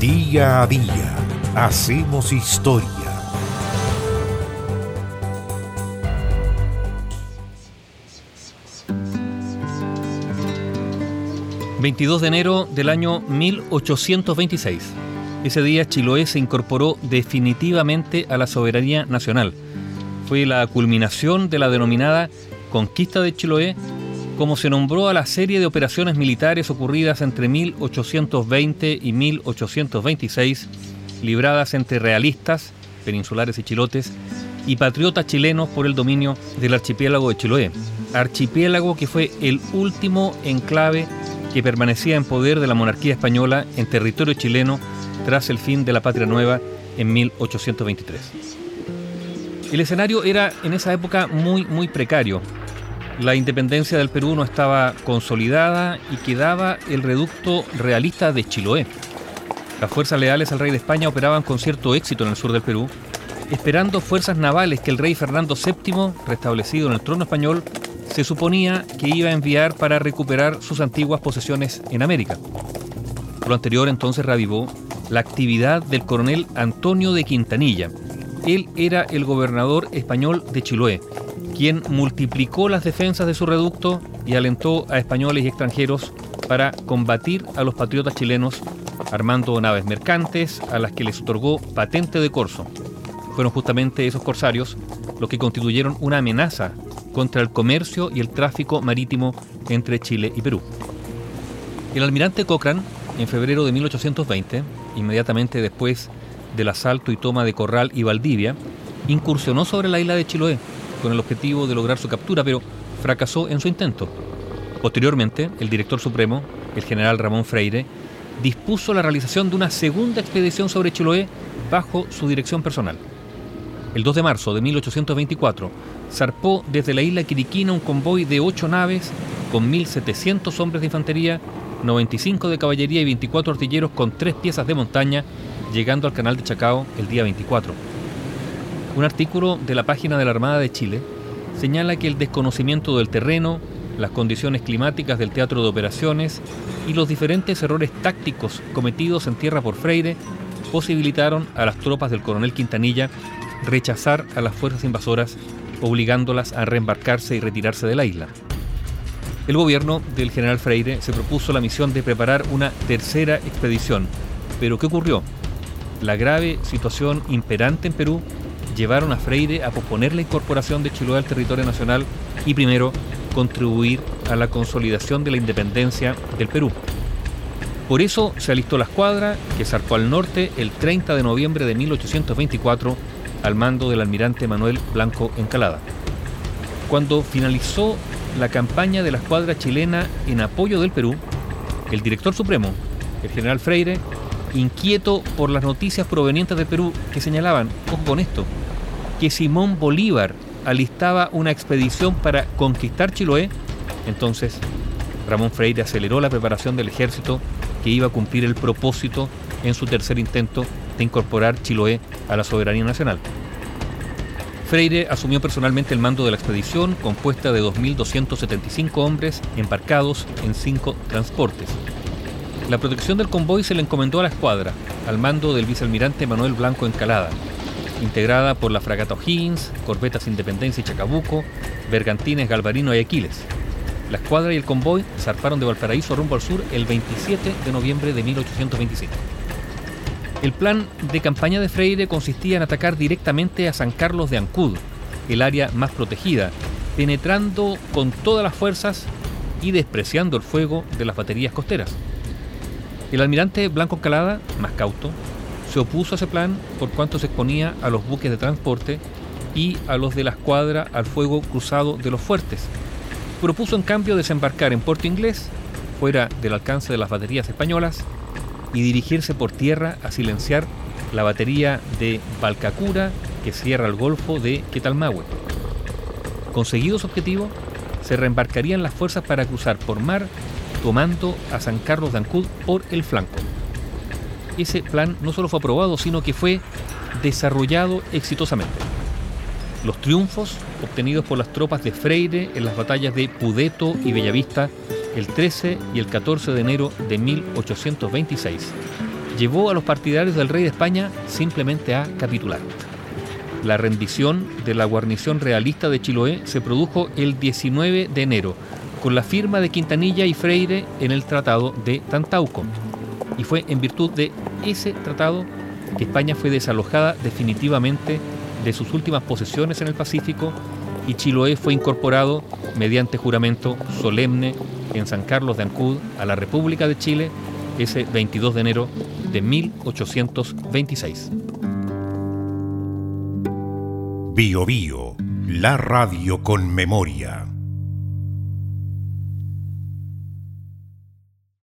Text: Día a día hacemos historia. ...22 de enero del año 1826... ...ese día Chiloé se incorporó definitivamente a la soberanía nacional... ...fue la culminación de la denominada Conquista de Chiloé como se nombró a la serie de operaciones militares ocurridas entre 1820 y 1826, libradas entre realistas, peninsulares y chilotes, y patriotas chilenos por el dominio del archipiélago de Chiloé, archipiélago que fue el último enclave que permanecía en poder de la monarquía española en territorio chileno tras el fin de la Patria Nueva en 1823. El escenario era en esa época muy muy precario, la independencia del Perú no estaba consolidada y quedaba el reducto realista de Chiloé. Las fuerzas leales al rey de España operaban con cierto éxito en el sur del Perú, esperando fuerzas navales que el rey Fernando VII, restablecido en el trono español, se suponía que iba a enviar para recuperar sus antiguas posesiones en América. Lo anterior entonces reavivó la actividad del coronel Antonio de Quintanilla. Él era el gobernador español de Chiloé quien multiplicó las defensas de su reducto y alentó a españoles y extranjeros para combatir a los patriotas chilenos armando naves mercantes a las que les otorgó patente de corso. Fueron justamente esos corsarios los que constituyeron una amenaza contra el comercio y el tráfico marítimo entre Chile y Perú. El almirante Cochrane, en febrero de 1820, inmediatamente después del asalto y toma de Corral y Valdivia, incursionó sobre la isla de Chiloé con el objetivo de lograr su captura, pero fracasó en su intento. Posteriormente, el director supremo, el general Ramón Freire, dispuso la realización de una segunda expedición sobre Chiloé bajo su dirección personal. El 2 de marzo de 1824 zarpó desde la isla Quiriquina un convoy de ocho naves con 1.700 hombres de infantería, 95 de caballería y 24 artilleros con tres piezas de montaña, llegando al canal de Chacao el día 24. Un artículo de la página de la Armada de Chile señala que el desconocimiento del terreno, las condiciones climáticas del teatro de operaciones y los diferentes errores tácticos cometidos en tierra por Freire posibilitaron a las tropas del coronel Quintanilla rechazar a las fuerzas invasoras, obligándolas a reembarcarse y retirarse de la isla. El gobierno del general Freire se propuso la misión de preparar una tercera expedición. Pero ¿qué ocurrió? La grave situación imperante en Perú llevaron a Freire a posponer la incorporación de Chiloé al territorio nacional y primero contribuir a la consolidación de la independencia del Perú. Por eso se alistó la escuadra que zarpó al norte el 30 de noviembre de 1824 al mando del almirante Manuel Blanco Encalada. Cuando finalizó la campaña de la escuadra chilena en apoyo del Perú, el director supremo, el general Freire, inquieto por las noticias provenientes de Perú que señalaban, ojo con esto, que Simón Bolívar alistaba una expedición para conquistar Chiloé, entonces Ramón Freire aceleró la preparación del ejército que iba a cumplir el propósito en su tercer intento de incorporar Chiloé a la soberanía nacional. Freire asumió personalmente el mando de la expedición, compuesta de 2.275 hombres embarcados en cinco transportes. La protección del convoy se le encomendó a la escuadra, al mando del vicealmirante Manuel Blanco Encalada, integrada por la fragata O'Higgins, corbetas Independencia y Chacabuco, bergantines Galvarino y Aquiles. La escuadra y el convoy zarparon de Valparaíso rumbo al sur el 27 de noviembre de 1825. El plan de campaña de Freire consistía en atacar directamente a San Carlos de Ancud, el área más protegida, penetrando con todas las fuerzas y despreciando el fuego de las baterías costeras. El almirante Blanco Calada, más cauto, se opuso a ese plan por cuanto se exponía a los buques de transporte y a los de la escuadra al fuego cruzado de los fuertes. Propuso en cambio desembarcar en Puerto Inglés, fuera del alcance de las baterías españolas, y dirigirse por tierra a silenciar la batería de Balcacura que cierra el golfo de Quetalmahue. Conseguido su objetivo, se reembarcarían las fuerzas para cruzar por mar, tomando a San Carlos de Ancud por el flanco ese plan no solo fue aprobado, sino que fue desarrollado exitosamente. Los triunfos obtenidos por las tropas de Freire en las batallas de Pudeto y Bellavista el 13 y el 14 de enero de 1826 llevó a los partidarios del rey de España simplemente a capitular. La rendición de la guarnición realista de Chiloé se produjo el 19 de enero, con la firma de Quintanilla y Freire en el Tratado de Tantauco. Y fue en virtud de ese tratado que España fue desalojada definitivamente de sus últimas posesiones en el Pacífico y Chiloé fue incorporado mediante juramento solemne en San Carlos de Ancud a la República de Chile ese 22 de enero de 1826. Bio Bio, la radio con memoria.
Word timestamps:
Día 0.00 0.62
a 0.62 0.66
día 0.68 1.16
hacemos 1.56 2.32
historia. 2.32 2.88
...22 11.80 12.20
de 12.20 12.28
enero 12.28 12.68
del 12.72 12.90
año 12.90 13.22
1826... 13.22 14.92
...ese 15.42 15.62
día 15.62 15.84
Chiloé 15.88 16.26
se 16.26 16.38
incorporó 16.38 16.96
definitivamente 17.02 18.26
a 18.30 18.36
la 18.36 18.46
soberanía 18.46 19.04
nacional... 19.04 19.52
...fue 20.28 20.46
la 20.46 20.64
culminación 20.68 21.50
de 21.50 21.58
la 21.58 21.70
denominada 21.70 22.30
Conquista 22.70 23.20
de 23.20 23.34
Chiloé 23.34 23.74
como 24.38 24.56
se 24.56 24.70
nombró 24.70 25.08
a 25.08 25.12
la 25.12 25.26
serie 25.26 25.58
de 25.58 25.66
operaciones 25.66 26.16
militares 26.16 26.70
ocurridas 26.70 27.22
entre 27.22 27.48
1820 27.48 28.96
y 29.02 29.12
1826, 29.12 30.68
libradas 31.24 31.74
entre 31.74 31.98
realistas, 31.98 32.72
peninsulares 33.04 33.58
y 33.58 33.64
chilotes, 33.64 34.12
y 34.64 34.76
patriotas 34.76 35.26
chilenos 35.26 35.68
por 35.70 35.86
el 35.86 35.96
dominio 35.96 36.36
del 36.60 36.74
archipiélago 36.74 37.30
de 37.30 37.36
Chiloé, 37.36 37.70
archipiélago 38.14 38.96
que 38.96 39.08
fue 39.08 39.32
el 39.42 39.60
último 39.72 40.36
enclave 40.44 41.08
que 41.52 41.62
permanecía 41.62 42.14
en 42.14 42.24
poder 42.24 42.60
de 42.60 42.68
la 42.68 42.74
monarquía 42.74 43.14
española 43.14 43.66
en 43.76 43.86
territorio 43.86 44.34
chileno 44.34 44.78
tras 45.26 45.50
el 45.50 45.58
fin 45.58 45.84
de 45.84 45.92
la 45.92 46.00
Patria 46.00 46.26
Nueva 46.26 46.60
en 46.96 47.12
1823. 47.12 48.20
El 49.72 49.80
escenario 49.80 50.22
era 50.22 50.52
en 50.62 50.74
esa 50.74 50.92
época 50.92 51.26
muy 51.26 51.64
muy 51.64 51.88
precario, 51.88 52.40
la 53.20 53.34
independencia 53.34 53.98
del 53.98 54.10
Perú 54.10 54.34
no 54.34 54.44
estaba 54.44 54.94
consolidada 55.04 55.98
y 56.10 56.16
quedaba 56.16 56.78
el 56.88 57.02
reducto 57.02 57.64
realista 57.76 58.32
de 58.32 58.44
Chiloé. 58.44 58.86
Las 59.80 59.90
fuerzas 59.90 60.20
leales 60.20 60.52
al 60.52 60.58
rey 60.58 60.70
de 60.70 60.76
España 60.76 61.08
operaban 61.08 61.42
con 61.42 61.58
cierto 61.58 61.94
éxito 61.94 62.24
en 62.24 62.30
el 62.30 62.36
sur 62.36 62.52
del 62.52 62.62
Perú, 62.62 62.88
esperando 63.50 64.00
fuerzas 64.00 64.36
navales 64.36 64.80
que 64.80 64.90
el 64.90 64.98
rey 64.98 65.14
Fernando 65.14 65.56
VII, 65.56 66.12
restablecido 66.26 66.88
en 66.88 66.94
el 66.94 67.00
trono 67.00 67.24
español, 67.24 67.62
se 68.12 68.24
suponía 68.24 68.84
que 68.98 69.08
iba 69.08 69.30
a 69.30 69.32
enviar 69.32 69.74
para 69.74 69.98
recuperar 69.98 70.62
sus 70.62 70.80
antiguas 70.80 71.20
posesiones 71.20 71.82
en 71.90 72.02
América. 72.02 72.38
Lo 73.46 73.54
anterior 73.54 73.88
entonces 73.88 74.24
reavivó 74.24 74.68
la 75.10 75.20
actividad 75.20 75.82
del 75.82 76.04
coronel 76.04 76.46
Antonio 76.54 77.12
de 77.12 77.24
Quintanilla. 77.24 77.90
Él 78.46 78.68
era 78.76 79.02
el 79.02 79.24
gobernador 79.24 79.88
español 79.92 80.44
de 80.52 80.62
Chiloé 80.62 81.00
quien 81.58 81.82
multiplicó 81.88 82.68
las 82.68 82.84
defensas 82.84 83.26
de 83.26 83.34
su 83.34 83.44
reducto 83.44 84.00
y 84.24 84.36
alentó 84.36 84.86
a 84.90 84.98
españoles 84.98 85.44
y 85.44 85.48
extranjeros 85.48 86.12
para 86.46 86.70
combatir 86.70 87.44
a 87.56 87.64
los 87.64 87.74
patriotas 87.74 88.14
chilenos 88.14 88.62
armando 89.10 89.60
naves 89.60 89.84
mercantes 89.84 90.60
a 90.70 90.78
las 90.78 90.92
que 90.92 91.02
les 91.02 91.20
otorgó 91.20 91.58
patente 91.58 92.20
de 92.20 92.30
corso. 92.30 92.64
Fueron 93.34 93.52
justamente 93.52 94.06
esos 94.06 94.22
corsarios 94.22 94.76
los 95.18 95.28
que 95.28 95.38
constituyeron 95.38 95.96
una 95.98 96.18
amenaza 96.18 96.70
contra 97.12 97.42
el 97.42 97.50
comercio 97.50 98.08
y 98.14 98.20
el 98.20 98.28
tráfico 98.28 98.80
marítimo 98.80 99.34
entre 99.68 99.98
Chile 99.98 100.32
y 100.36 100.42
Perú. 100.42 100.62
El 101.92 102.04
almirante 102.04 102.44
Cochrane, 102.44 102.82
en 103.18 103.26
febrero 103.26 103.64
de 103.64 103.72
1820, 103.72 104.62
inmediatamente 104.94 105.60
después 105.60 106.08
del 106.56 106.68
asalto 106.68 107.10
y 107.10 107.16
toma 107.16 107.44
de 107.44 107.52
Corral 107.52 107.90
y 107.94 108.04
Valdivia, 108.04 108.54
incursionó 109.08 109.64
sobre 109.64 109.88
la 109.88 109.98
isla 109.98 110.14
de 110.14 110.24
Chiloé 110.24 110.58
con 111.02 111.12
el 111.12 111.20
objetivo 111.20 111.66
de 111.66 111.74
lograr 111.74 111.98
su 111.98 112.08
captura, 112.08 112.44
pero 112.44 112.60
fracasó 113.02 113.48
en 113.48 113.60
su 113.60 113.68
intento. 113.68 114.08
Posteriormente, 114.82 115.50
el 115.60 115.68
director 115.68 116.00
supremo, 116.00 116.42
el 116.76 116.84
general 116.84 117.18
Ramón 117.18 117.44
Freire, 117.44 117.84
dispuso 118.42 118.94
la 118.94 119.02
realización 119.02 119.50
de 119.50 119.56
una 119.56 119.70
segunda 119.70 120.20
expedición 120.20 120.68
sobre 120.68 120.92
Chiloé 120.92 121.28
bajo 121.70 122.06
su 122.10 122.28
dirección 122.28 122.62
personal. 122.62 122.96
El 123.94 124.02
2 124.02 124.16
de 124.16 124.22
marzo 124.22 124.54
de 124.54 124.60
1824 124.60 125.70
zarpó 126.12 126.64
desde 126.70 126.94
la 126.94 127.02
isla 127.02 127.24
Quiriquina 127.24 127.72
un 127.72 127.80
convoy 127.80 128.24
de 128.24 128.40
ocho 128.40 128.68
naves 128.68 129.10
con 129.50 129.72
1.700 129.72 130.60
hombres 130.60 130.80
de 130.80 130.86
infantería, 130.86 131.40
95 131.82 132.48
de 132.48 132.58
caballería 132.58 133.00
y 133.00 133.04
24 133.04 133.52
artilleros 133.52 133.90
con 133.92 134.10
tres 134.10 134.34
piezas 134.34 134.66
de 134.66 134.74
montaña, 134.74 135.24
llegando 135.72 136.06
al 136.06 136.12
canal 136.12 136.36
de 136.36 136.44
Chacao 136.44 136.86
el 136.98 137.08
día 137.08 137.22
24. 137.22 137.97
Un 138.98 139.04
artículo 139.04 139.60
de 139.64 139.76
la 139.76 139.84
página 139.84 140.18
de 140.18 140.24
la 140.24 140.32
Armada 140.32 140.58
de 140.58 140.72
Chile 140.72 141.00
señala 141.56 141.94
que 141.94 142.08
el 142.08 142.18
desconocimiento 142.18 142.98
del 142.98 143.08
terreno, 143.08 143.60
las 143.96 144.10
condiciones 144.10 144.62
climáticas 144.62 145.20
del 145.20 145.30
teatro 145.30 145.62
de 145.62 145.68
operaciones 145.68 146.42
y 146.88 146.94
los 146.94 147.06
diferentes 147.06 147.62
errores 147.62 147.92
tácticos 148.02 148.60
cometidos 148.72 149.28
en 149.28 149.36
tierra 149.36 149.60
por 149.60 149.76
Freire 149.76 150.16
posibilitaron 150.72 151.46
a 151.54 151.64
las 151.64 151.76
tropas 151.76 152.10
del 152.10 152.22
coronel 152.22 152.52
Quintanilla 152.52 153.08
rechazar 153.64 154.26
a 154.34 154.40
las 154.40 154.52
fuerzas 154.52 154.82
invasoras, 154.82 155.36
obligándolas 155.80 156.52
a 156.52 156.64
reembarcarse 156.64 157.36
y 157.36 157.40
retirarse 157.40 157.86
de 157.86 157.94
la 157.94 158.04
isla. 158.04 158.26
El 159.46 159.58
gobierno 159.58 160.02
del 160.16 160.32
general 160.32 160.58
Freire 160.58 161.00
se 161.02 161.12
propuso 161.12 161.52
la 161.52 161.60
misión 161.60 161.92
de 161.92 162.02
preparar 162.02 162.42
una 162.50 162.72
tercera 162.88 163.36
expedición. 163.36 164.08
Pero 164.58 164.76
¿qué 164.76 164.86
ocurrió? 164.86 165.22
La 166.02 166.16
grave 166.16 166.58
situación 166.62 167.22
imperante 167.28 167.86
en 167.86 167.94
Perú 167.94 168.22
llevaron 168.78 169.12
a 169.12 169.16
Freire 169.16 169.64
a 169.64 169.70
posponer 169.70 170.14
la 170.14 170.22
incorporación 170.22 170.82
de 170.82 170.90
Chiloé 170.90 171.18
al 171.18 171.24
territorio 171.24 171.64
nacional 171.64 172.06
y 172.46 172.54
primero 172.54 172.92
contribuir 173.34 174.00
a 174.30 174.36
la 174.36 174.48
consolidación 174.48 175.24
de 175.24 175.32
la 175.32 175.36
independencia 175.36 176.14
del 176.38 176.48
Perú. 176.48 176.70
Por 177.88 178.00
eso 178.00 178.32
se 178.38 178.52
alistó 178.52 178.78
la 178.78 178.84
escuadra 178.84 179.36
que 179.56 179.64
zarpó 179.64 179.96
al 179.96 180.08
norte 180.08 180.52
el 180.56 180.70
30 180.70 181.16
de 181.16 181.22
noviembre 181.22 181.64
de 181.64 181.74
1824 181.74 182.96
al 183.42 183.54
mando 183.54 183.90
del 183.90 184.00
almirante 184.00 184.46
Manuel 184.46 184.78
Blanco 184.94 185.32
Encalada. 185.36 185.80
Cuando 186.88 187.22
finalizó 187.22 187.96
la 188.38 188.48
campaña 188.48 189.02
de 189.02 189.10
la 189.10 189.18
escuadra 189.18 189.58
chilena 189.58 190.06
en 190.26 190.40
apoyo 190.40 190.80
del 190.80 190.92
Perú, 190.92 191.16
el 191.90 192.00
director 192.00 192.34
supremo, 192.34 192.72
el 193.22 193.30
general 193.30 193.58
Freire, 193.58 193.98
inquieto 194.54 195.22
por 195.36 195.50
las 195.50 195.64
noticias 195.64 196.06
provenientes 196.06 196.56
de 196.56 196.66
Perú 196.66 196.92
que 197.12 197.20
señalaban, 197.20 197.68
ojo 197.92 198.04
con 198.04 198.20
esto, 198.20 198.44
que 199.20 199.30
Simón 199.30 199.78
Bolívar 199.78 200.34
alistaba 200.64 201.28
una 201.32 201.50
expedición 201.50 202.14
para 202.14 202.44
conquistar 202.56 203.12
Chiloé, 203.12 203.48
entonces 204.06 204.58
Ramón 205.28 205.50
Freire 205.50 205.82
aceleró 205.82 206.20
la 206.20 206.30
preparación 206.30 206.76
del 206.76 206.88
ejército 206.88 207.40
que 207.82 207.90
iba 207.90 208.06
a 208.06 208.10
cumplir 208.10 208.44
el 208.44 208.54
propósito 208.54 209.28
en 209.64 209.74
su 209.74 209.86
tercer 209.86 210.18
intento 210.18 210.64
de 210.96 211.04
incorporar 211.04 211.60
Chiloé 211.62 212.00
a 212.28 212.36
la 212.36 212.44
soberanía 212.44 212.84
nacional. 212.84 213.18
Freire 214.68 215.08
asumió 215.10 215.40
personalmente 215.40 215.94
el 215.94 216.00
mando 216.00 216.24
de 216.24 216.30
la 216.30 216.36
expedición, 216.36 216.94
compuesta 217.02 217.52
de 217.52 217.62
2.275 217.62 218.90
hombres 218.96 219.40
embarcados 219.56 220.26
en 220.44 220.54
cinco 220.54 220.94
transportes. 221.08 221.70
La 222.68 222.76
protección 222.76 223.16
del 223.16 223.30
convoy 223.30 223.64
se 223.64 223.74
le 223.74 223.80
encomendó 223.80 224.20
a 224.20 224.24
la 224.24 224.28
escuadra, 224.28 224.72
al 225.08 225.16
mando 225.16 225.54
del 225.54 225.64
vicealmirante 225.64 226.26
Manuel 226.26 226.52
Blanco 226.52 226.84
Encalada, 226.86 227.30
integrada 228.02 228.54
por 228.54 228.70
la 228.70 228.80
fragata 228.80 229.14
O'Higgins, 229.14 229.72
corbetas 229.86 230.26
Independencia 230.26 230.80
y 230.80 230.84
Chacabuco, 230.84 231.44
bergantines 231.90 232.48
Galvarino 232.48 232.94
y 232.94 232.98
Aquiles. 232.98 233.40
La 234.10 234.18
escuadra 234.18 234.52
y 234.52 234.56
el 234.56 234.64
convoy 234.64 235.04
zarparon 235.18 235.60
de 235.60 235.66
Valparaíso 235.66 236.16
rumbo 236.16 236.34
al 236.34 236.40
sur 236.40 236.64
el 236.72 236.86
27 236.86 237.52
de 237.64 237.72
noviembre 237.72 238.12
de 238.12 238.22
1825. 238.22 239.12
El 240.42 240.52
plan 240.52 240.86
de 241.12 241.20
campaña 241.20 241.60
de 241.60 241.68
Freire 241.68 242.06
consistía 242.06 242.56
en 242.56 242.62
atacar 242.62 242.96
directamente 242.96 243.68
a 243.68 243.72
San 243.72 243.90
Carlos 243.90 244.30
de 244.30 244.38
Ancud, 244.38 244.76
el 245.28 245.42
área 245.42 245.70
más 245.74 245.90
protegida, 245.90 246.50
penetrando 246.96 247.76
con 247.92 248.12
todas 248.12 248.44
las 248.44 248.54
fuerzas 248.54 249.04
y 249.60 249.72
despreciando 249.72 250.36
el 250.36 250.42
fuego 250.42 250.84
de 250.96 251.04
las 251.04 251.16
baterías 251.16 251.52
costeras. 251.52 251.94
El 253.10 253.20
almirante 253.20 253.68
Blanco 253.68 254.00
Calada, 254.00 254.40
más 254.60 254.72
cauto, 254.72 255.10
se 255.72 255.80
opuso 255.80 256.14
a 256.14 256.16
ese 256.16 256.26
plan 256.26 256.56
por 256.78 256.90
cuanto 256.90 257.18
se 257.18 257.26
exponía 257.26 257.74
a 257.82 257.90
los 257.90 258.06
buques 258.06 258.30
de 258.30 258.36
transporte 258.36 258.98
y 259.54 259.76
a 259.86 259.96
los 259.96 260.14
de 260.14 260.24
la 260.24 260.30
escuadra 260.30 260.88
al 260.92 261.04
fuego 261.04 261.40
cruzado 261.40 261.96
de 261.96 262.10
los 262.10 262.20
fuertes. 262.20 262.64
Propuso 263.40 263.76
en 263.76 263.82
cambio 263.82 264.16
desembarcar 264.16 264.72
en 264.72 264.80
Puerto 264.80 265.06
Inglés, 265.06 265.48
fuera 266.00 266.28
del 266.40 266.54
alcance 266.54 266.92
de 266.92 266.98
las 266.98 267.10
baterías 267.10 267.48
españolas, 267.48 268.04
y 268.74 268.82
dirigirse 268.82 269.34
por 269.34 269.50
tierra 269.50 269.98
a 270.02 270.10
silenciar 270.10 270.66
la 271.12 271.22
batería 271.22 271.80
de 271.98 272.20
Balcacura 272.40 273.10
que 273.44 273.52
cierra 273.52 273.86
el 273.86 273.94
golfo 273.94 274.38
de 274.38 274.62
Quetalmahue. 274.70 275.24
Conseguido 276.52 276.98
su 276.98 277.06
objetivo, 277.06 277.48
se 278.02 278.16
reembarcarían 278.16 278.82
las 278.82 278.94
fuerzas 278.94 279.24
para 279.24 279.46
cruzar 279.46 279.78
por 279.78 280.00
mar, 280.00 280.26
tomando 280.82 281.36
a 281.52 281.60
San 281.60 281.78
Carlos 281.78 282.12
de 282.12 282.18
Ancud 282.18 282.46
por 282.66 282.82
el 282.90 283.02
flanco 283.02 283.38
ese 284.62 284.82
plan 284.82 285.16
no 285.22 285.32
solo 285.32 285.48
fue 285.48 285.58
aprobado, 285.58 285.96
sino 285.96 286.22
que 286.22 286.32
fue 286.32 286.60
desarrollado 287.22 288.02
exitosamente. 288.12 288.72
Los 289.84 290.00
triunfos 290.00 290.56
obtenidos 290.82 291.24
por 291.24 291.38
las 291.38 291.52
tropas 291.52 291.84
de 291.84 291.92
Freire 291.92 292.50
en 292.54 292.64
las 292.64 292.76
batallas 292.76 293.14
de 293.14 293.28
Pudeto 293.28 293.94
y 294.04 294.12
Bellavista 294.12 294.68
el 295.16 295.26
13 295.26 295.78
y 295.94 295.98
el 295.98 296.06
14 296.06 296.52
de 296.52 296.60
enero 296.60 296.92
de 297.08 297.18
1826 297.18 298.72
llevó 299.38 299.70
a 299.70 299.74
los 299.74 299.84
partidarios 299.84 300.36
del 300.36 300.48
rey 300.48 300.62
de 300.62 300.70
España 300.70 301.10
simplemente 301.28 301.94
a 301.94 302.08
capitular. 302.18 302.60
La 303.64 303.76
rendición 303.76 304.46
de 304.64 304.74
la 304.74 304.84
guarnición 304.84 305.40
realista 305.40 305.88
de 305.88 306.00
Chiloé 306.00 306.42
se 306.44 306.60
produjo 306.60 307.08
el 307.16 307.38
19 307.38 308.08
de 308.12 308.22
enero, 308.22 308.54
con 309.02 309.14
la 309.14 309.22
firma 309.22 309.60
de 309.60 309.70
Quintanilla 309.70 310.26
y 310.26 310.34
Freire 310.34 310.84
en 311.00 311.12
el 311.12 311.24
Tratado 311.24 311.74
de 311.84 312.00
Tantauco. 312.10 312.64
Y 313.38 313.44
fue 313.44 313.64
en 313.68 313.80
virtud 313.80 314.10
de 314.10 314.32
ese 314.66 314.92
tratado 314.92 315.46
que 315.96 316.04
España 316.04 316.34
fue 316.34 316.50
desalojada 316.50 317.14
definitivamente 317.22 318.20
de 318.64 318.72
sus 318.72 318.92
últimas 318.92 319.22
posesiones 319.22 319.80
en 319.80 319.88
el 319.88 319.94
Pacífico 319.94 320.52
y 321.06 321.14
Chiloé 321.14 321.56
fue 321.56 321.72
incorporado 321.72 322.44
mediante 322.76 323.16
juramento 323.16 323.78
solemne 324.02 324.54
en 324.92 325.06
San 325.06 325.22
Carlos 325.22 325.56
de 325.56 325.62
Ancud 325.62 325.96
a 326.18 326.26
la 326.26 326.36
República 326.36 326.86
de 326.86 326.98
Chile 326.98 327.30
ese 327.78 328.04
22 328.04 328.54
de 328.54 328.60
enero 328.60 328.88
de 329.32 329.40
1826. 329.40 331.30
Bio 334.34 334.66
Bio, 334.66 335.16
la 335.46 335.76
radio 335.76 336.42
con 336.42 336.72
memoria. 336.72 337.57